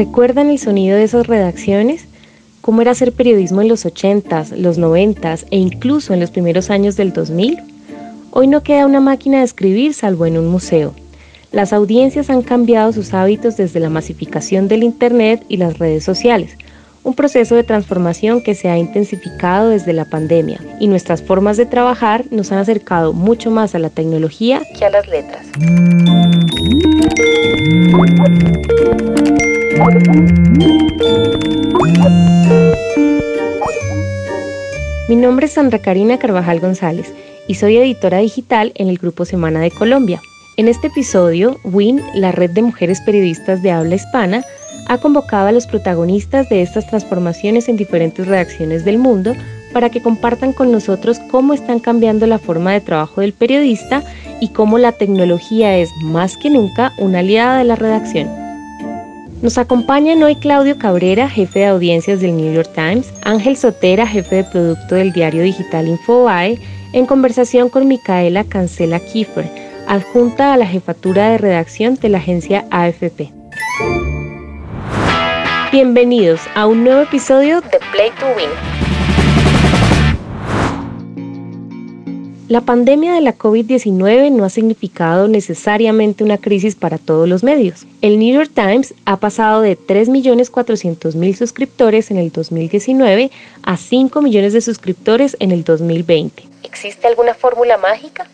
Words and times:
¿Recuerdan 0.00 0.48
el 0.48 0.58
sonido 0.58 0.96
de 0.96 1.04
esas 1.04 1.26
redacciones? 1.26 2.06
¿Cómo 2.62 2.80
era 2.80 2.92
hacer 2.92 3.12
periodismo 3.12 3.60
en 3.60 3.68
los 3.68 3.84
80s, 3.84 4.56
los 4.56 4.78
90s 4.78 5.44
e 5.50 5.58
incluso 5.58 6.14
en 6.14 6.20
los 6.20 6.30
primeros 6.30 6.70
años 6.70 6.96
del 6.96 7.12
2000? 7.12 7.58
Hoy 8.30 8.46
no 8.46 8.62
queda 8.62 8.86
una 8.86 9.00
máquina 9.00 9.40
de 9.40 9.44
escribir 9.44 9.92
salvo 9.92 10.24
en 10.24 10.38
un 10.38 10.48
museo. 10.48 10.94
Las 11.52 11.74
audiencias 11.74 12.30
han 12.30 12.40
cambiado 12.40 12.94
sus 12.94 13.12
hábitos 13.12 13.58
desde 13.58 13.78
la 13.78 13.90
masificación 13.90 14.68
del 14.68 14.84
Internet 14.84 15.44
y 15.50 15.58
las 15.58 15.78
redes 15.78 16.02
sociales, 16.02 16.56
un 17.02 17.12
proceso 17.12 17.54
de 17.54 17.64
transformación 17.64 18.42
que 18.42 18.54
se 18.54 18.70
ha 18.70 18.78
intensificado 18.78 19.68
desde 19.68 19.92
la 19.92 20.06
pandemia 20.06 20.62
y 20.80 20.86
nuestras 20.86 21.20
formas 21.22 21.58
de 21.58 21.66
trabajar 21.66 22.24
nos 22.30 22.52
han 22.52 22.58
acercado 22.58 23.12
mucho 23.12 23.50
más 23.50 23.74
a 23.74 23.78
la 23.78 23.90
tecnología 23.90 24.62
que 24.78 24.86
a 24.86 24.88
las 24.88 25.06
letras. 25.06 25.44
Mi 35.08 35.16
nombre 35.16 35.46
es 35.46 35.52
Sandra 35.52 35.78
Karina 35.78 36.18
Carvajal 36.18 36.58
González 36.58 37.14
y 37.46 37.54
soy 37.54 37.76
editora 37.76 38.18
digital 38.18 38.72
en 38.74 38.88
el 38.88 38.98
Grupo 38.98 39.24
Semana 39.24 39.60
de 39.60 39.70
Colombia. 39.70 40.20
En 40.56 40.66
este 40.66 40.88
episodio, 40.88 41.60
WIN, 41.62 42.02
la 42.14 42.32
red 42.32 42.50
de 42.50 42.62
mujeres 42.62 43.00
periodistas 43.02 43.62
de 43.62 43.70
habla 43.70 43.94
hispana, 43.94 44.42
ha 44.88 44.98
convocado 44.98 45.46
a 45.46 45.52
los 45.52 45.68
protagonistas 45.68 46.48
de 46.48 46.62
estas 46.62 46.88
transformaciones 46.88 47.68
en 47.68 47.76
diferentes 47.76 48.26
redacciones 48.26 48.84
del 48.84 48.98
mundo 48.98 49.34
para 49.72 49.88
que 49.90 50.02
compartan 50.02 50.52
con 50.52 50.72
nosotros 50.72 51.20
cómo 51.30 51.54
están 51.54 51.78
cambiando 51.78 52.26
la 52.26 52.40
forma 52.40 52.72
de 52.72 52.80
trabajo 52.80 53.20
del 53.20 53.34
periodista 53.34 54.02
y 54.40 54.48
cómo 54.48 54.78
la 54.78 54.92
tecnología 54.92 55.76
es 55.76 55.90
más 56.02 56.36
que 56.36 56.50
nunca 56.50 56.92
una 56.98 57.20
aliada 57.20 57.58
de 57.58 57.64
la 57.64 57.76
redacción. 57.76 58.49
Nos 59.42 59.56
acompañan 59.56 60.22
hoy 60.22 60.36
Claudio 60.36 60.76
Cabrera, 60.76 61.26
jefe 61.30 61.60
de 61.60 61.66
audiencias 61.66 62.20
del 62.20 62.36
New 62.36 62.52
York 62.52 62.70
Times, 62.74 63.10
Ángel 63.22 63.56
Sotera, 63.56 64.06
jefe 64.06 64.36
de 64.36 64.44
producto 64.44 64.96
del 64.96 65.14
diario 65.14 65.42
digital 65.42 65.88
Infobae, 65.88 66.58
en 66.92 67.06
conversación 67.06 67.70
con 67.70 67.88
Micaela 67.88 68.44
Cancela 68.44 69.00
Kiefer, 69.00 69.50
adjunta 69.88 70.52
a 70.52 70.58
la 70.58 70.66
jefatura 70.66 71.30
de 71.30 71.38
redacción 71.38 71.94
de 71.94 72.10
la 72.10 72.18
agencia 72.18 72.66
AFP. 72.70 73.32
Bienvenidos 75.72 76.42
a 76.54 76.66
un 76.66 76.84
nuevo 76.84 77.00
episodio 77.00 77.62
de 77.62 77.78
Play 77.92 78.10
to 78.18 78.26
Win. 78.36 78.99
La 82.50 82.62
pandemia 82.62 83.14
de 83.14 83.20
la 83.20 83.38
COVID-19 83.38 84.32
no 84.32 84.44
ha 84.44 84.48
significado 84.48 85.28
necesariamente 85.28 86.24
una 86.24 86.36
crisis 86.36 86.74
para 86.74 86.98
todos 86.98 87.28
los 87.28 87.44
medios. 87.44 87.86
El 88.02 88.18
New 88.18 88.34
York 88.34 88.50
Times 88.52 88.92
ha 89.04 89.18
pasado 89.18 89.60
de 89.60 89.78
3.400.000 89.78 91.34
suscriptores 91.34 92.10
en 92.10 92.16
el 92.16 92.32
2019 92.32 93.30
a 93.62 93.76
5 93.76 94.20
millones 94.20 94.52
de 94.52 94.62
suscriptores 94.62 95.36
en 95.38 95.52
el 95.52 95.62
2020. 95.62 96.42
¿Existe 96.64 97.06
alguna 97.06 97.34
fórmula 97.34 97.78
mágica? 97.78 98.26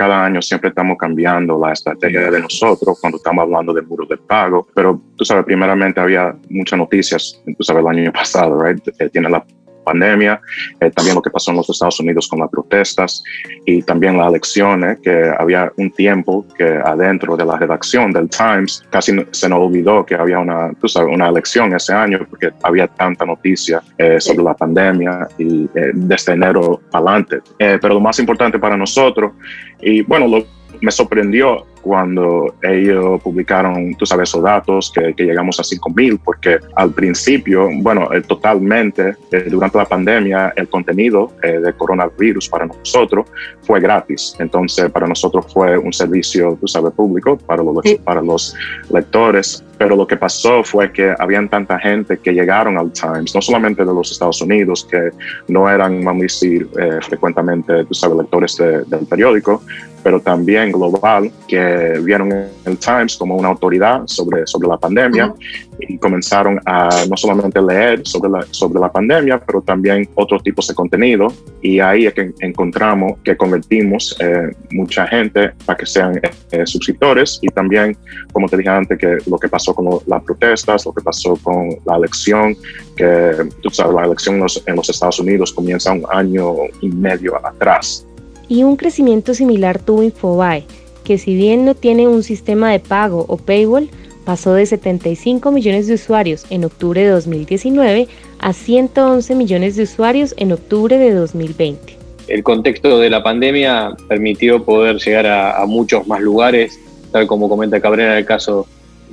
cada 0.00 0.24
año 0.24 0.40
siempre 0.40 0.70
estamos 0.70 0.96
cambiando 0.96 1.58
la 1.58 1.72
estrategia 1.72 2.30
de 2.30 2.40
nosotros 2.40 2.98
cuando 2.98 3.18
estamos 3.18 3.42
hablando 3.42 3.74
de 3.74 3.82
muros 3.82 4.08
de 4.08 4.16
pago, 4.16 4.66
pero 4.74 4.98
tú 5.14 5.26
sabes, 5.26 5.44
primeramente 5.44 6.00
había 6.00 6.34
muchas 6.48 6.78
noticias, 6.78 7.38
tú 7.44 7.62
sabes, 7.62 7.82
el 7.82 7.88
año 7.88 8.10
pasado, 8.10 8.62
right? 8.62 8.80
Eh, 8.98 9.10
tiene 9.10 9.28
la 9.28 9.44
pandemia, 9.84 10.40
eh, 10.80 10.90
también 10.90 11.14
lo 11.14 11.22
que 11.22 11.30
pasó 11.30 11.50
en 11.50 11.58
los 11.58 11.68
Estados 11.68 12.00
Unidos 12.00 12.28
con 12.28 12.40
las 12.40 12.50
protestas 12.50 13.22
y 13.64 13.82
también 13.82 14.16
las 14.16 14.28
elecciones, 14.28 14.98
que 15.00 15.32
había 15.38 15.72
un 15.76 15.90
tiempo 15.90 16.46
que 16.56 16.64
adentro 16.64 17.36
de 17.36 17.44
la 17.44 17.56
redacción 17.56 18.12
del 18.12 18.28
Times 18.28 18.84
casi 18.90 19.12
se 19.30 19.48
nos 19.48 19.58
olvidó 19.58 20.04
que 20.04 20.14
había 20.14 20.38
una, 20.38 20.72
tú 20.80 20.88
sabes, 20.88 21.12
una 21.12 21.28
elección 21.28 21.74
ese 21.74 21.92
año 21.92 22.26
porque 22.28 22.50
había 22.62 22.86
tanta 22.86 23.24
noticia 23.24 23.82
eh, 23.98 24.20
sobre 24.20 24.42
la 24.44 24.54
pandemia 24.54 25.28
y 25.38 25.64
eh, 25.74 25.90
desde 25.94 26.32
enero 26.32 26.80
adelante. 26.92 27.40
pero 27.58 27.94
lo 27.94 28.00
más 28.00 28.18
importante 28.18 28.58
para 28.58 28.76
nosotros, 28.76 29.32
y 29.80 30.02
bueno, 30.02 30.26
lo, 30.26 30.44
me 30.80 30.90
sorprendió 30.90 31.66
cuando 31.82 32.54
ellos 32.62 33.20
publicaron, 33.22 33.94
tú 33.94 34.06
sabes, 34.06 34.28
esos 34.28 34.42
datos, 34.42 34.92
que, 34.92 35.14
llegamos 35.16 35.58
a 35.60 35.62
5.000, 35.62 36.20
porque 36.22 36.58
al 36.76 36.92
principio, 36.92 37.68
bueno, 37.76 38.12
eh, 38.12 38.20
totalmente, 38.22 39.16
eh, 39.32 39.46
durante 39.48 39.78
la 39.78 39.84
pandemia, 39.84 40.52
el 40.56 40.68
contenido 40.68 41.32
eh, 41.42 41.58
de 41.58 41.72
coronavirus 41.72 42.48
para 42.48 42.66
nosotros 42.66 43.26
fue 43.62 43.80
gratis. 43.80 44.34
Entonces, 44.38 44.90
para 44.90 45.06
nosotros 45.06 45.46
fue 45.52 45.78
un 45.78 45.92
servicio, 45.92 46.56
tú 46.60 46.66
sabes, 46.66 46.92
público 46.92 47.36
para 47.38 47.62
los, 47.62 47.84
para 48.04 48.20
los 48.20 48.54
lectores. 48.92 49.64
Pero 49.78 49.96
lo 49.96 50.06
que 50.06 50.16
pasó 50.16 50.62
fue 50.62 50.92
que 50.92 51.14
habían 51.18 51.48
tanta 51.48 51.78
gente 51.78 52.18
que 52.18 52.32
llegaron 52.32 52.76
al 52.76 52.92
Times, 52.92 53.34
no 53.34 53.40
solamente 53.40 53.82
de 53.82 53.94
los 53.94 54.12
Estados 54.12 54.42
Unidos, 54.42 54.86
que 54.90 55.10
no 55.48 55.70
eran, 55.70 56.04
vamos 56.04 56.20
a 56.20 56.22
decir, 56.24 56.68
frecuentemente, 57.00 57.84
tú 57.86 57.94
sabes, 57.94 58.18
lectores 58.18 58.56
del 58.58 59.06
periódico, 59.08 59.62
pero 60.02 60.20
también 60.20 60.72
global, 60.72 61.30
que 61.46 62.00
vieron 62.02 62.32
el 62.32 62.78
Times 62.78 63.16
como 63.16 63.36
una 63.36 63.48
autoridad 63.48 64.02
sobre, 64.06 64.46
sobre 64.46 64.68
la 64.68 64.76
pandemia 64.76 65.34
y 65.80 65.98
comenzaron 65.98 66.60
a 66.66 66.88
no 67.08 67.16
solamente 67.16 67.60
leer 67.60 68.06
sobre 68.06 68.30
la, 68.30 68.46
sobre 68.50 68.80
la 68.80 68.90
pandemia, 68.90 69.40
pero 69.40 69.62
también 69.62 70.08
otros 70.14 70.42
tipos 70.42 70.68
de 70.68 70.74
contenido. 70.74 71.28
Y 71.62 71.80
ahí 71.80 72.06
es 72.06 72.14
que 72.14 72.32
encontramos 72.40 73.18
que 73.24 73.36
convertimos 73.36 74.16
eh, 74.20 74.50
mucha 74.70 75.06
gente 75.06 75.52
para 75.64 75.78
que 75.78 75.86
sean 75.86 76.20
eh, 76.50 76.66
suscriptores. 76.66 77.38
Y 77.42 77.48
también, 77.48 77.96
como 78.32 78.48
te 78.48 78.56
dije 78.56 78.68
antes, 78.68 78.98
que 78.98 79.18
lo 79.26 79.38
que 79.38 79.48
pasó 79.48 79.74
con 79.74 80.00
las 80.06 80.22
protestas, 80.22 80.84
lo 80.84 80.92
que 80.92 81.02
pasó 81.02 81.36
con 81.42 81.70
la 81.86 81.96
elección, 81.96 82.56
que 82.96 83.48
tú 83.62 83.70
sabes, 83.70 83.94
la 83.94 84.04
elección 84.04 84.36
en 84.36 84.42
los, 84.42 84.62
en 84.66 84.76
los 84.76 84.88
Estados 84.88 85.18
Unidos 85.18 85.52
comienza 85.52 85.92
un 85.92 86.04
año 86.10 86.54
y 86.80 86.88
medio 86.88 87.44
atrás 87.44 88.06
y 88.50 88.64
un 88.64 88.76
crecimiento 88.76 89.32
similar 89.32 89.78
tuvo 89.78 90.02
Infobae, 90.02 90.64
que 91.04 91.18
si 91.18 91.34
bien 91.36 91.64
no 91.64 91.76
tiene 91.76 92.08
un 92.08 92.24
sistema 92.24 92.72
de 92.72 92.80
pago 92.80 93.24
o 93.28 93.36
paywall, 93.36 93.88
pasó 94.24 94.52
de 94.54 94.66
75 94.66 95.52
millones 95.52 95.86
de 95.86 95.94
usuarios 95.94 96.44
en 96.50 96.64
octubre 96.64 97.00
de 97.00 97.10
2019 97.10 98.08
a 98.40 98.52
111 98.52 99.36
millones 99.36 99.76
de 99.76 99.84
usuarios 99.84 100.34
en 100.36 100.50
octubre 100.50 100.98
de 100.98 101.14
2020. 101.14 101.96
El 102.26 102.42
contexto 102.42 102.98
de 102.98 103.08
la 103.08 103.22
pandemia 103.22 103.94
permitió 104.08 104.64
poder 104.64 104.96
llegar 104.96 105.28
a, 105.28 105.64
muchos 105.66 106.08
más 106.08 106.20
lugares, 106.20 106.78
tal 107.12 107.28
como 107.28 107.48
comenta 107.48 107.80
Cabrera 107.80 108.12
en 108.12 108.18
el 108.18 108.26
caso 108.26 108.66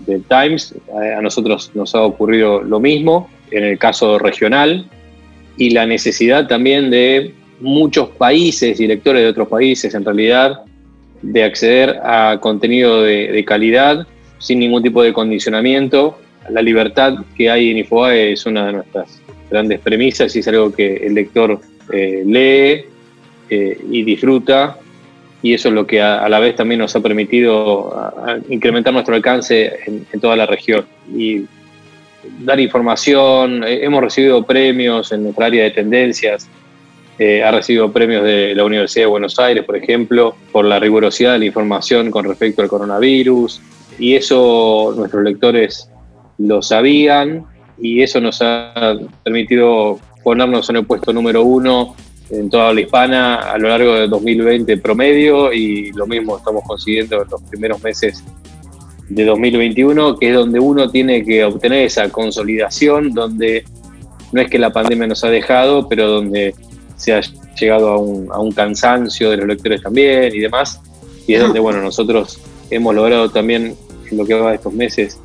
del 0.07 0.23
Times. 0.23 0.73
A 1.15 1.21
nosotros 1.21 1.71
nos 1.75 1.93
ha 1.93 2.01
ocurrido 2.01 2.63
lo 2.63 2.79
mismo 2.79 3.29
en 3.51 3.63
el 3.63 3.77
caso 3.77 4.17
regional 4.17 4.89
y 5.57 5.69
la 5.71 5.85
necesidad 5.85 6.47
también 6.47 6.89
de 6.89 7.35
muchos 7.59 8.09
países, 8.09 8.77
directores 8.77 9.23
de 9.23 9.29
otros 9.29 9.47
países 9.47 9.93
en 9.93 10.05
realidad, 10.05 10.61
de 11.21 11.43
acceder 11.43 11.99
a 12.03 12.39
contenido 12.39 13.01
de, 13.01 13.43
calidad 13.45 14.05
sin 14.39 14.59
ningún 14.59 14.83
tipo 14.83 15.01
de 15.01 15.13
condicionamiento. 15.13 16.19
La 16.49 16.61
libertad 16.61 17.15
que 17.35 17.49
hay 17.49 17.71
en 17.71 17.79
Infobae 17.79 18.33
es 18.33 18.45
una 18.45 18.67
de 18.67 18.73
nuestras 18.73 19.21
grandes 19.49 19.79
premisas 19.79 20.35
y 20.35 20.39
es 20.39 20.47
algo 20.47 20.71
que 20.71 20.97
el 20.97 21.13
lector 21.13 21.59
eh, 21.91 22.23
lee 22.25 22.85
eh, 23.49 23.79
y 23.89 24.03
disfruta 24.03 24.77
y 25.41 25.53
eso 25.53 25.69
es 25.69 25.73
lo 25.73 25.85
que 25.85 26.01
a, 26.01 26.27
la 26.27 26.39
vez 26.39 26.55
también 26.55 26.79
nos 26.79 26.95
ha 26.95 26.99
permitido 26.99 27.95
incrementar 28.49 28.91
nuestro 28.91 29.15
alcance 29.15 29.79
en, 29.85 30.05
en, 30.11 30.19
toda 30.19 30.35
la 30.35 30.45
región 30.45 30.85
y 31.15 31.45
dar 32.39 32.59
información. 32.59 33.63
Eh, 33.63 33.83
hemos 33.83 34.01
recibido 34.01 34.43
premios 34.43 35.11
en 35.11 35.23
nuestra 35.23 35.45
área 35.45 35.63
de 35.63 35.71
tendencias 35.71 36.49
eh, 37.19 37.43
ha 37.43 37.51
recibido 37.51 37.91
premios 37.91 38.23
de 38.23 38.53
la 38.53 38.63
Universidad 38.63 39.05
de 39.05 39.09
Buenos 39.09 39.39
Aires, 39.39 39.63
por 39.63 39.75
ejemplo, 39.75 40.35
por 40.51 40.65
la 40.65 40.79
rigurosidad 40.79 41.33
de 41.33 41.39
la 41.39 41.45
información 41.45 42.11
con 42.11 42.25
respecto 42.25 42.61
al 42.61 42.67
coronavirus. 42.67 43.61
Y 43.97 44.15
eso 44.15 44.93
nuestros 44.95 45.23
lectores 45.23 45.89
lo 46.37 46.61
sabían 46.61 47.45
y 47.79 48.01
eso 48.01 48.21
nos 48.21 48.41
ha 48.41 48.95
permitido 49.23 49.99
ponernos 50.23 50.69
en 50.69 50.77
el 50.77 50.85
puesto 50.85 51.13
número 51.13 51.43
uno 51.43 51.95
en 52.29 52.49
toda 52.49 52.73
la 52.73 52.81
hispana 52.81 53.35
a 53.35 53.57
lo 53.57 53.69
largo 53.69 53.93
de 53.93 54.07
2020 54.07 54.77
promedio 54.77 55.53
y 55.53 55.91
lo 55.93 56.05
mismo 56.05 56.37
estamos 56.37 56.63
consiguiendo 56.65 57.21
en 57.21 57.29
los 57.29 57.41
primeros 57.43 57.81
meses 57.81 58.23
de 59.09 59.23
2021, 59.23 60.17
que 60.17 60.29
es 60.29 60.35
donde 60.35 60.59
uno 60.59 60.89
tiene 60.89 61.23
que 61.23 61.45
obtener 61.45 61.85
esa 61.85 62.09
consolidación, 62.09 63.13
donde 63.13 63.63
no 64.33 64.41
es 64.41 64.49
que 64.49 64.59
la 64.59 64.71
pandemia 64.71 65.07
nos 65.07 65.23
ha 65.23 65.29
dejado, 65.29 65.87
pero 65.87 66.09
donde 66.09 66.53
se 66.97 67.13
ha 67.13 67.21
llegado 67.59 67.89
a 67.89 68.39
un, 68.39 68.51
cansancio 68.51 69.29
de 69.29 69.37
los 69.37 69.47
lectores 69.47 69.81
también 69.81 70.35
y 70.35 70.39
demás. 70.39 70.81
Y 71.25 71.33
es 71.33 71.41
donde, 71.41 71.59
bueno, 71.59 71.81
nosotros 71.81 72.39
hemos 72.69 72.93
logrado 72.95 73.29
también 73.29 73.75
en 74.09 74.17
lo 74.17 74.25
que 74.25 74.33
va 74.33 74.49
de 74.49 74.55
estos 74.55 74.73
meses 74.73 75.19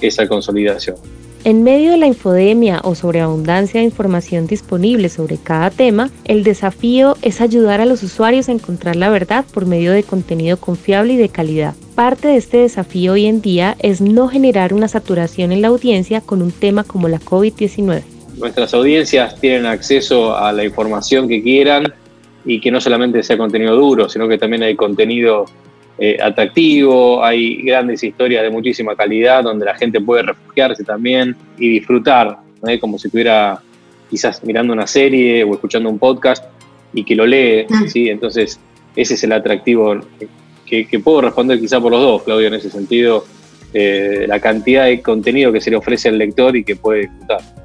esa 0.00 0.28
consolidación. 0.28 0.96
En 1.44 1.62
medio 1.62 1.90
de 1.90 1.98
la 1.98 2.06
infodemia 2.06 2.80
o 2.84 2.94
sobreabundancia 2.94 3.80
de 3.80 3.84
información 3.84 4.46
disponible 4.46 5.10
sobre 5.10 5.36
cada 5.36 5.70
tema, 5.70 6.10
el 6.24 6.42
desafío 6.42 7.18
es 7.20 7.42
ayudar 7.42 7.82
a 7.82 7.84
los 7.84 8.02
usuarios 8.02 8.48
a 8.48 8.52
encontrar 8.52 8.96
la 8.96 9.10
verdad 9.10 9.44
por 9.52 9.66
medio 9.66 9.92
de 9.92 10.04
contenido 10.04 10.56
confiable 10.56 11.12
y 11.12 11.16
de 11.18 11.28
calidad. 11.28 11.74
Parte 11.94 12.28
de 12.28 12.36
este 12.36 12.56
desafío 12.58 13.12
hoy 13.12 13.26
en 13.26 13.42
día 13.42 13.76
es 13.80 14.00
no 14.00 14.28
generar 14.28 14.72
una 14.72 14.88
saturación 14.88 15.52
en 15.52 15.60
la 15.60 15.68
audiencia 15.68 16.22
con 16.22 16.40
un 16.40 16.50
tema 16.50 16.82
como 16.82 17.08
la 17.08 17.20
COVID-19. 17.20 18.13
Nuestras 18.44 18.74
audiencias 18.74 19.40
tienen 19.40 19.64
acceso 19.64 20.36
a 20.36 20.52
la 20.52 20.64
información 20.64 21.26
que 21.26 21.42
quieran 21.42 21.94
y 22.44 22.60
que 22.60 22.70
no 22.70 22.78
solamente 22.78 23.22
sea 23.22 23.38
contenido 23.38 23.74
duro, 23.74 24.06
sino 24.06 24.28
que 24.28 24.36
también 24.36 24.62
hay 24.62 24.76
contenido 24.76 25.46
eh, 25.96 26.18
atractivo, 26.22 27.24
hay 27.24 27.62
grandes 27.62 28.04
historias 28.04 28.42
de 28.42 28.50
muchísima 28.50 28.94
calidad 28.94 29.44
donde 29.44 29.64
la 29.64 29.74
gente 29.74 29.98
puede 29.98 30.24
refugiarse 30.24 30.84
también 30.84 31.34
y 31.56 31.70
disfrutar, 31.70 32.36
como 32.82 32.98
si 32.98 33.08
estuviera 33.08 33.62
quizás 34.10 34.44
mirando 34.44 34.74
una 34.74 34.86
serie 34.86 35.42
o 35.42 35.54
escuchando 35.54 35.88
un 35.88 35.98
podcast 35.98 36.44
y 36.92 37.02
que 37.02 37.14
lo 37.14 37.26
lee, 37.26 37.64
mm. 37.66 37.86
¿sí? 37.86 38.10
Entonces, 38.10 38.60
ese 38.94 39.14
es 39.14 39.24
el 39.24 39.32
atractivo 39.32 39.96
que, 40.66 41.00
puedo 41.02 41.22
responder 41.22 41.58
quizá 41.58 41.80
por 41.80 41.92
los 41.92 42.02
dos, 42.02 42.22
Claudio, 42.24 42.48
en 42.48 42.54
ese 42.54 42.68
sentido, 42.68 43.24
eh, 43.72 44.26
la 44.28 44.38
cantidad 44.38 44.84
de 44.84 45.00
contenido 45.00 45.50
que 45.50 45.62
se 45.62 45.70
le 45.70 45.76
ofrece 45.76 46.10
al 46.10 46.18
lector 46.18 46.54
y 46.54 46.62
que 46.62 46.76
puede 46.76 47.08
disfrutar 47.08 47.63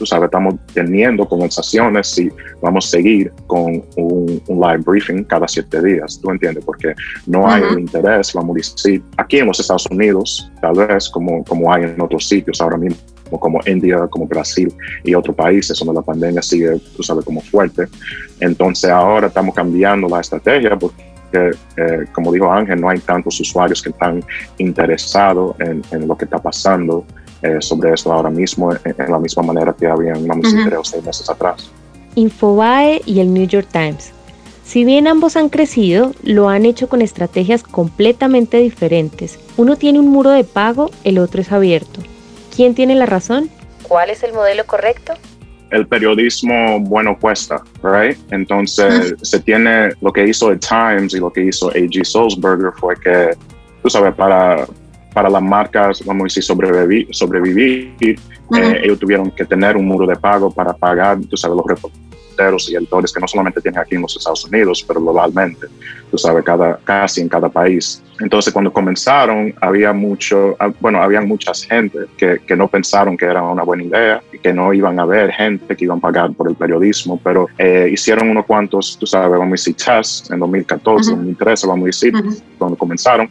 tú 0.00 0.06
sabes, 0.06 0.28
estamos 0.28 0.54
teniendo 0.72 1.28
conversaciones 1.28 2.18
y 2.18 2.32
vamos 2.62 2.86
a 2.86 2.90
seguir 2.92 3.30
con 3.46 3.84
un, 3.96 4.42
live 4.48 4.78
briefing 4.78 5.24
cada 5.24 5.46
siete 5.46 5.82
días, 5.82 6.18
¿tú 6.22 6.30
entiendes? 6.30 6.64
Porque 6.64 6.94
no 7.26 7.46
hay 7.46 7.62
un 7.62 7.80
interés, 7.80 8.32
vamos 8.32 8.56
a 8.56 8.60
decir, 8.60 9.02
aquí 9.18 9.40
en 9.40 9.46
los 9.48 9.60
Estados 9.60 9.86
Unidos, 9.90 10.50
tal 10.62 10.72
vez 10.74 11.10
como, 11.10 11.44
como 11.44 11.70
hay 11.70 11.82
en 11.82 12.00
otros 12.00 12.26
sitios 12.26 12.62
ahora 12.62 12.78
mismo, 12.78 12.98
como 13.38 13.60
India, 13.66 14.06
como 14.08 14.26
Brasil 14.26 14.72
y 15.04 15.14
otros 15.14 15.36
países 15.36 15.78
donde 15.78 15.92
la 15.92 16.02
pandemia 16.02 16.40
sigue, 16.40 16.80
tú 16.96 17.02
sabes, 17.02 17.22
como 17.22 17.42
fuerte. 17.42 17.86
Entonces 18.40 18.88
ahora 18.88 19.26
estamos 19.26 19.54
cambiando 19.54 20.08
la 20.08 20.20
estrategia 20.20 20.78
porque 20.78 21.04
eh, 21.76 22.06
como 22.12 22.32
dijo 22.32 22.50
Ángel, 22.50 22.80
no 22.80 22.88
hay 22.88 23.00
tantos 23.00 23.38
usuarios 23.38 23.82
que 23.82 23.90
están 23.90 24.24
interesados 24.56 25.54
en, 25.60 25.82
en 25.90 26.08
lo 26.08 26.16
que 26.16 26.24
está 26.24 26.38
pasando 26.38 27.04
eh, 27.42 27.56
sobre 27.60 27.92
esto 27.92 28.12
ahora 28.12 28.30
mismo 28.30 28.72
en, 28.72 29.10
la 29.10 29.18
misma 29.18 29.42
manera 29.42 29.74
que 29.78 29.86
había 29.86 30.14
vamos 30.14 30.52
uh 30.52 30.84
seis 30.84 31.04
meses 31.04 31.28
atrás. 31.28 31.70
Infobae 32.14 33.02
y 33.06 33.20
el 33.20 33.32
New 33.32 33.46
York 33.46 33.68
Times. 33.70 34.12
Si 34.64 34.84
bien 34.84 35.06
ambos 35.06 35.36
han 35.36 35.48
crecido, 35.48 36.12
lo 36.22 36.48
han 36.48 36.64
hecho 36.64 36.88
con 36.88 37.02
estrategias 37.02 37.62
completamente 37.62 38.58
diferentes. 38.58 39.38
Uno 39.56 39.76
tiene 39.76 39.98
un 39.98 40.08
muro 40.08 40.30
de 40.30 40.44
pago, 40.44 40.90
el 41.02 41.18
otro 41.18 41.40
es 41.40 41.50
abierto. 41.50 42.00
¿Quién 42.54 42.74
tiene 42.74 42.94
la 42.94 43.06
razón? 43.06 43.50
¿Cuál 43.88 44.10
es 44.10 44.22
el 44.22 44.32
modelo 44.32 44.64
correcto? 44.66 45.14
el 45.70 45.86
periodismo 45.86 46.80
bueno 46.80 47.16
cuesta, 47.18 47.62
right? 47.82 48.18
Entonces 48.30 49.14
se 49.22 49.40
tiene 49.40 49.90
lo 50.00 50.12
que 50.12 50.26
hizo 50.26 50.50
el 50.50 50.58
Times 50.58 51.14
y 51.14 51.18
lo 51.18 51.32
que 51.32 51.44
hizo 51.44 51.70
A.G. 51.70 52.04
Sulzberger 52.04 52.72
fue 52.78 52.96
que, 52.96 53.30
tú 53.82 53.88
sabes, 53.88 54.14
para, 54.14 54.66
para 55.20 55.28
las 55.28 55.42
marcas, 55.42 56.02
vamos 56.06 56.22
a 56.22 56.24
decir, 56.24 56.42
sobrevivir, 56.42 57.06
sobrevivir 57.10 57.94
eh, 58.00 58.80
ellos 58.82 58.98
tuvieron 58.98 59.30
que 59.30 59.44
tener 59.44 59.76
un 59.76 59.84
muro 59.84 60.06
de 60.06 60.16
pago 60.16 60.50
para 60.50 60.72
pagar, 60.72 61.18
tú 61.28 61.36
sabes, 61.36 61.58
los 61.58 61.66
reporteros 61.66 62.70
y 62.70 62.74
editores 62.74 63.12
que 63.12 63.20
no 63.20 63.28
solamente 63.28 63.60
tienen 63.60 63.80
aquí 63.80 63.96
en 63.96 64.00
los 64.00 64.16
Estados 64.16 64.46
Unidos, 64.46 64.82
pero 64.88 64.98
globalmente, 64.98 65.66
tú 66.10 66.16
sabes, 66.16 66.42
cada, 66.42 66.78
casi 66.78 67.20
en 67.20 67.28
cada 67.28 67.50
país. 67.50 68.02
Entonces, 68.18 68.50
cuando 68.50 68.72
comenzaron, 68.72 69.54
había 69.60 69.92
mucho, 69.92 70.56
ah, 70.58 70.72
bueno, 70.80 71.02
había 71.02 71.20
muchas 71.20 71.64
gente 71.64 71.98
que, 72.16 72.38
que 72.38 72.56
no 72.56 72.66
pensaron 72.66 73.18
que 73.18 73.26
era 73.26 73.42
una 73.42 73.62
buena 73.62 73.82
idea 73.82 74.22
y 74.32 74.38
que 74.38 74.54
no 74.54 74.72
iban 74.72 74.98
a 75.00 75.04
ver 75.04 75.32
gente 75.32 75.76
que 75.76 75.84
iban 75.84 75.98
a 75.98 76.00
pagar 76.00 76.32
por 76.32 76.48
el 76.48 76.54
periodismo, 76.56 77.20
pero 77.22 77.46
eh, 77.58 77.90
hicieron 77.92 78.30
unos 78.30 78.46
cuantos, 78.46 78.96
tú 78.98 79.06
sabes, 79.06 79.32
vamos 79.32 79.48
a 79.48 79.50
decir, 79.50 79.76
tests 79.76 80.30
en 80.30 80.38
2014, 80.38 81.10
2013, 81.10 81.66
vamos 81.66 81.82
a 81.82 81.86
decir, 81.88 82.14
cuando 82.56 82.78
comenzaron 82.78 83.28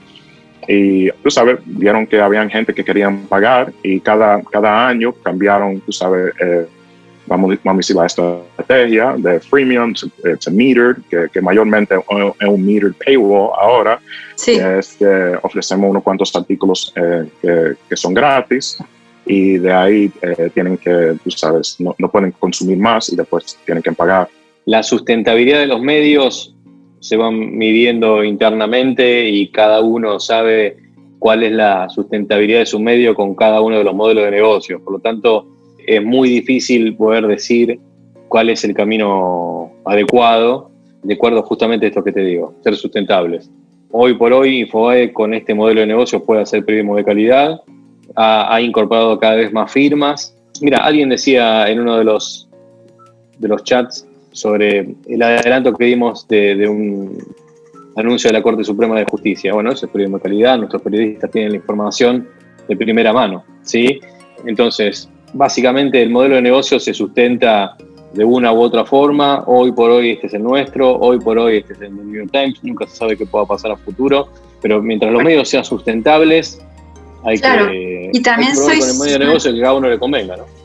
y 0.72 1.10
tú 1.24 1.32
sabes, 1.32 1.58
vieron 1.66 2.06
que 2.06 2.22
habían 2.22 2.48
gente 2.48 2.76
que 2.76 2.84
querían 2.84 3.22
pagar 3.22 3.74
y 3.82 4.00
cada, 4.00 4.40
cada 4.44 4.88
año 4.88 5.14
cambiaron, 5.24 5.80
tú 5.80 5.92
sabes, 5.92 6.32
eh, 6.40 6.68
vamos, 7.26 7.58
vamos 7.64 7.78
a 7.78 7.82
decir 7.82 7.96
la 7.96 8.06
estrategia 8.06 9.16
de 9.18 9.40
freemium 9.40 9.96
to, 9.96 10.06
eh, 10.24 10.52
metered, 10.52 10.98
que, 11.10 11.28
que, 11.34 11.42
mayormente 11.42 11.96
es 11.96 12.48
un 12.48 12.64
metered 12.64 12.94
paywall 13.04 13.50
ahora, 13.60 14.00
sí. 14.36 14.60
es 14.60 14.94
que 14.94 15.40
ofrecemos 15.42 15.90
unos 15.90 16.04
cuantos 16.04 16.36
artículos 16.36 16.94
eh, 16.96 17.28
que, 17.42 17.74
que, 17.90 17.98
son 17.98 18.14
gratis 18.14 18.78
y 19.26 19.58
de 19.58 19.74
ahí 19.74 20.12
tienen 20.54 20.78
que, 20.78 21.16
tú 21.24 21.32
sabes, 21.32 21.78
no, 21.80 21.96
no 21.98 22.12
pueden 22.12 22.32
consumir 22.34 22.78
más 22.78 23.12
y 23.12 23.16
después 23.16 23.58
tienen 23.66 23.82
que 23.82 23.92
pagar. 23.92 24.30
La 24.66 24.84
sustentabilidad 24.84 25.62
de 25.62 25.66
los 25.66 25.82
medios 25.82 26.54
se 27.00 27.18
van 27.18 27.58
midiendo 27.58 28.24
internamente 28.24 29.30
y 29.30 29.50
cada 29.50 29.82
uno 29.82 30.20
sabe 30.20 30.78
cuál 31.18 31.44
es 31.44 31.52
la 31.52 31.90
sustentabilidad 31.90 32.60
de 32.60 32.66
su 32.66 32.80
medio 32.80 33.16
con 33.16 33.36
cada 33.36 33.62
uno 33.62 33.78
de 33.78 33.84
los 33.84 33.94
modelos 33.94 34.26
de 34.26 34.32
negocio. 34.32 34.84
Por 34.84 34.94
lo 34.94 35.00
tanto, 35.00 35.48
es 35.86 36.04
muy 36.04 36.30
difícil 36.30 36.96
poder 36.96 37.28
decir 37.28 37.80
cuál 38.28 38.50
es 38.50 38.64
el 38.64 38.74
camino 38.74 39.72
adecuado, 39.86 40.72
de 41.04 41.14
acuerdo 41.14 41.42
justamente 41.44 41.86
a 41.86 41.90
esto 41.90 42.04
que 42.04 42.12
te 42.12 42.22
digo, 42.22 42.54
ser 42.64 42.76
sustentables. 42.76 43.50
Hoy 43.92 44.14
por 44.14 44.34
hoy, 44.34 44.60
Infobae 44.60 45.12
con 45.12 45.34
este 45.34 45.54
modelo 45.54 45.82
de 45.82 45.88
negocio 45.88 46.24
puede 46.24 46.42
hacer 46.42 46.64
periodismo 46.64 46.96
de 46.96 47.04
calidad, 47.04 47.62
ha, 48.16 48.54
ha, 48.54 48.62
incorporado 48.62 49.20
cada 49.20 49.36
vez 49.36 49.52
más 49.52 49.72
firmas. 49.72 50.36
Mira, 50.62 50.80
alguien 50.80 51.10
decía 51.10 51.70
en 51.70 51.80
uno 51.80 51.98
de 51.98 52.04
los, 52.04 52.48
de 53.40 53.48
los 53.48 53.64
chats 53.64 54.09
sobre 54.32 54.96
el 55.08 55.22
adelanto 55.22 55.74
que 55.74 55.86
dimos 55.86 56.28
de, 56.28 56.68
un 56.68 57.18
anuncio 57.96 58.30
de 58.30 58.34
la 58.34 58.44
Corte 58.44 58.64
Suprema 58.64 58.98
de 58.98 59.06
Justicia. 59.06 59.54
Bueno, 59.54 59.72
eso 59.72 59.86
es 59.86 59.92
periodismo 59.92 60.18
de 60.18 60.24
calidad, 60.24 60.58
nuestros 60.58 60.82
periodistas 60.82 61.32
tienen 61.32 61.52
la 61.52 61.58
información 61.58 62.28
de 62.68 62.76
primera 62.76 63.12
mano, 63.12 63.44
¿sí? 63.64 64.00
Entonces, 64.46 65.10
básicamente 65.34 66.02
el 66.02 66.10
modelo 66.10 66.36
de 66.36 66.42
negocio 66.42 66.80
se 66.80 66.94
sustenta 66.94 67.76
de 68.14 68.26
una 68.26 68.52
u 68.52 68.62
otra 68.62 68.86
forma, 68.86 69.44
hoy 69.46 69.72
por 69.72 69.92
hoy 69.92 70.12
este 70.12 70.28
es 70.28 70.34
el 70.34 70.44
nuestro, 70.44 70.96
hoy 70.98 71.20
por 71.20 71.38
hoy 71.38 71.58
este 71.58 71.74
es 71.74 71.82
el 71.82 71.96
New 71.96 72.16
York 72.16 72.30
Times, 72.32 72.64
nunca 72.64 72.88
se 72.88 72.96
sabe 72.96 73.18
qué 73.18 73.26
pueda 73.26 73.46
pasar 73.46 73.72
a 73.72 73.78
futuro, 73.78 74.30
pero 74.62 74.82
mientras 74.82 75.12
los 75.12 75.24
medios 75.24 75.48
sean 75.48 75.64
sustentables, 75.64 76.60
hay 77.24 77.38
que, 77.38 78.10
y 78.14 78.22
también 78.22 78.54
con 78.56 78.72
el 78.72 78.98
medio 79.00 79.14
de 79.14 79.20
negocio 79.20 79.54
que 79.54 79.60
cada 79.60 79.74
uno 79.74 79.90
le 79.90 80.00
convenga, 80.00 80.38
¿no? 80.38 80.59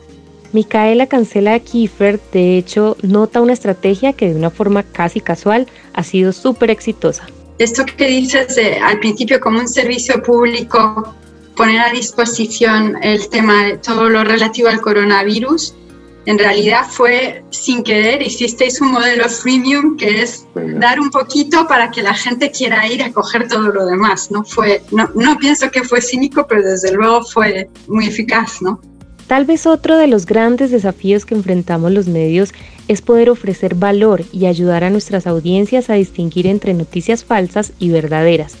Micaela 0.55 1.05
Cancela 1.07 1.59
Kiefer, 1.59 2.17
de 2.31 2.57
hecho, 2.57 2.95
nota 3.03 3.41
una 3.41 3.51
estrategia 3.51 4.13
que 4.13 4.29
de 4.29 4.35
una 4.35 4.49
forma 4.49 4.83
casi 4.83 5.19
casual 5.19 5.67
ha 5.93 6.01
sido 6.01 6.31
súper 6.31 6.71
exitosa. 6.71 7.27
Esto 7.59 7.85
que 7.85 8.07
dices 8.07 8.57
al 8.81 8.99
principio 8.99 9.41
como 9.41 9.59
un 9.59 9.67
servicio 9.67 10.23
público, 10.23 11.13
poner 11.57 11.81
a 11.81 11.91
disposición 11.91 12.97
el 13.03 13.27
tema 13.27 13.65
de 13.65 13.77
todo 13.77 14.09
lo 14.09 14.23
relativo 14.23 14.69
al 14.69 14.79
coronavirus, 14.79 15.75
en 16.25 16.39
realidad 16.39 16.85
fue 16.89 17.43
sin 17.51 17.83
querer, 17.83 18.21
hicisteis 18.21 18.79
un 18.79 18.93
modelo 18.93 19.27
freemium 19.29 19.97
que 19.97 20.21
es 20.21 20.47
dar 20.55 21.01
un 21.01 21.11
poquito 21.11 21.67
para 21.67 21.91
que 21.91 22.01
la 22.01 22.13
gente 22.13 22.49
quiera 22.49 22.87
ir 22.87 23.03
a 23.03 23.11
coger 23.11 23.47
todo 23.49 23.67
lo 23.73 23.85
demás. 23.85 24.31
No, 24.31 24.43
fue, 24.43 24.81
no, 24.91 25.09
no 25.15 25.37
pienso 25.37 25.69
que 25.69 25.83
fue 25.83 26.01
cínico, 26.01 26.47
pero 26.47 26.63
desde 26.63 26.93
luego 26.93 27.23
fue 27.23 27.69
muy 27.87 28.07
eficaz, 28.07 28.61
¿no? 28.61 28.79
Tal 29.27 29.45
vez 29.45 29.65
otro 29.65 29.97
de 29.97 30.07
los 30.07 30.25
grandes 30.25 30.71
desafíos 30.71 31.25
que 31.25 31.35
enfrentamos 31.35 31.91
los 31.91 32.07
medios 32.07 32.53
es 32.87 33.01
poder 33.01 33.29
ofrecer 33.29 33.75
valor 33.75 34.23
y 34.31 34.45
ayudar 34.45 34.83
a 34.83 34.89
nuestras 34.89 35.27
audiencias 35.27 35.89
a 35.89 35.95
distinguir 35.95 36.47
entre 36.47 36.73
noticias 36.73 37.23
falsas 37.23 37.73
y 37.79 37.89
verdaderas. 37.89 38.55